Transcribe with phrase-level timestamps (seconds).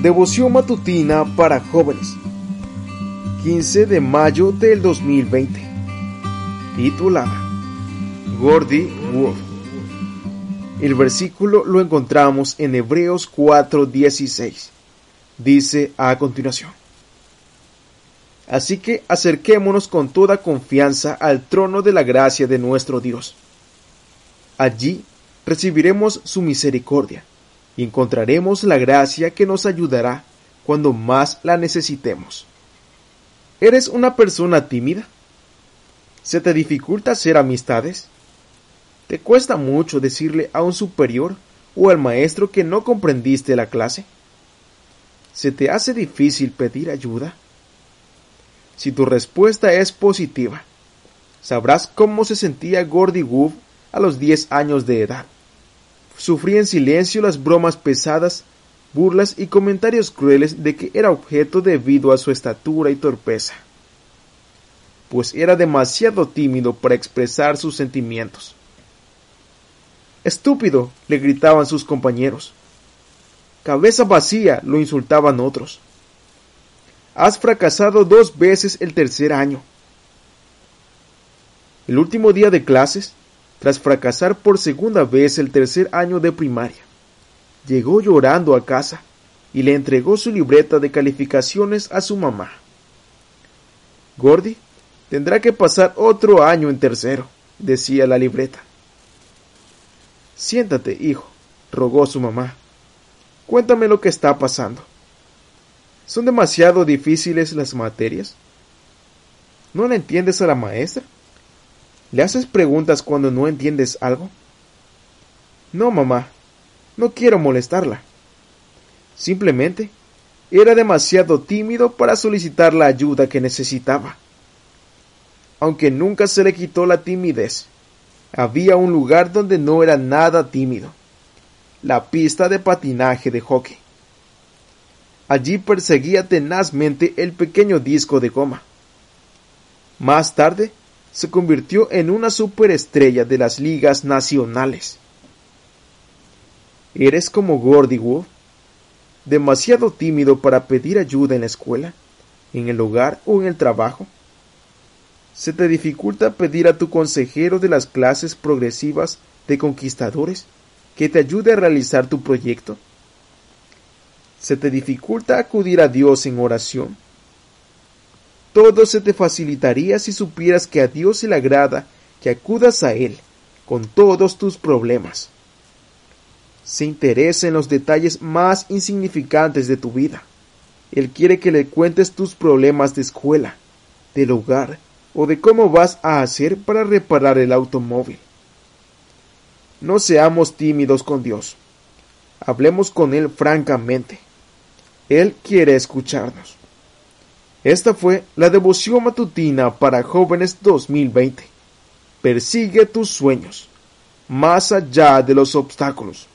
[0.00, 2.14] Devoción matutina para jóvenes.
[3.42, 5.58] 15 de mayo del 2020.
[6.76, 7.42] Titulada
[8.38, 9.38] Gordy Wolf.
[10.82, 14.68] El versículo lo encontramos en Hebreos 4:16.
[15.38, 16.70] Dice a continuación.
[18.48, 23.34] Así que acerquémonos con toda confianza al trono de la gracia de nuestro Dios.
[24.58, 25.02] Allí
[25.46, 27.24] recibiremos su misericordia
[27.76, 30.24] y encontraremos la gracia que nos ayudará
[30.64, 32.46] cuando más la necesitemos.
[33.60, 35.06] ¿Eres una persona tímida?
[36.22, 38.08] ¿Se te dificulta hacer amistades?
[39.06, 41.36] ¿Te cuesta mucho decirle a un superior
[41.76, 44.04] o al maestro que no comprendiste la clase?
[45.32, 47.34] ¿Se te hace difícil pedir ayuda?
[48.76, 50.62] Si tu respuesta es positiva,
[51.40, 53.52] sabrás cómo se sentía Gordy Wood
[53.92, 55.26] a los 10 años de edad.
[56.16, 58.44] Sufría en silencio las bromas pesadas,
[58.92, 63.54] burlas y comentarios crueles de que era objeto debido a su estatura y torpeza,
[65.10, 68.54] pues era demasiado tímido para expresar sus sentimientos.
[70.24, 72.52] Estúpido, le gritaban sus compañeros.
[73.62, 75.78] Cabeza vacía, lo insultaban otros.
[77.14, 79.62] Has fracasado dos veces el tercer año.
[81.86, 83.12] El último día de clases,
[83.58, 86.82] tras fracasar por segunda vez el tercer año de primaria.
[87.66, 89.00] Llegó llorando a casa
[89.52, 92.52] y le entregó su libreta de calificaciones a su mamá.
[94.16, 94.56] Gordy
[95.08, 97.26] tendrá que pasar otro año en tercero,
[97.58, 98.60] decía la libreta.
[100.36, 101.26] Siéntate, hijo,
[101.72, 102.54] rogó su mamá.
[103.46, 104.82] Cuéntame lo que está pasando.
[106.06, 108.34] ¿Son demasiado difíciles las materias?
[109.72, 111.02] ¿No le entiendes a la maestra?
[112.12, 114.30] ¿Le haces preguntas cuando no entiendes algo?
[115.72, 116.28] No, mamá,
[116.96, 118.00] no quiero molestarla.
[119.16, 119.90] Simplemente
[120.50, 124.16] era demasiado tímido para solicitar la ayuda que necesitaba.
[125.58, 127.66] Aunque nunca se le quitó la timidez,
[128.32, 130.92] había un lugar donde no era nada tímido,
[131.82, 133.78] la pista de patinaje de hockey.
[135.28, 138.62] Allí perseguía tenazmente el pequeño disco de goma.
[139.98, 140.70] Más tarde,
[141.16, 144.98] se convirtió en una superestrella de las ligas nacionales.
[146.94, 148.26] ¿Eres como Gordy Wolf?
[149.24, 151.94] ¿Demasiado tímido para pedir ayuda en la escuela,
[152.52, 154.06] en el hogar o en el trabajo?
[155.32, 159.16] ¿Se te dificulta pedir a tu consejero de las clases progresivas
[159.48, 160.44] de conquistadores
[160.96, 162.76] que te ayude a realizar tu proyecto?
[164.38, 167.05] ¿Se te dificulta acudir a Dios en oración?
[168.56, 171.86] Todo se te facilitaría si supieras que a Dios se le agrada
[172.22, 173.18] que acudas a Él
[173.66, 175.28] con todos tus problemas.
[176.64, 180.22] Se interesa en los detalles más insignificantes de tu vida.
[180.90, 183.56] Él quiere que le cuentes tus problemas de escuela,
[184.14, 184.78] del hogar
[185.12, 188.18] o de cómo vas a hacer para reparar el automóvil.
[189.82, 191.56] No seamos tímidos con Dios.
[192.40, 194.18] Hablemos con Él francamente.
[195.10, 196.56] Él quiere escucharnos.
[197.66, 201.42] Esta fue la devoción matutina para jóvenes 2020.
[202.22, 203.68] Persigue tus sueños,
[204.28, 206.28] más allá de los obstáculos.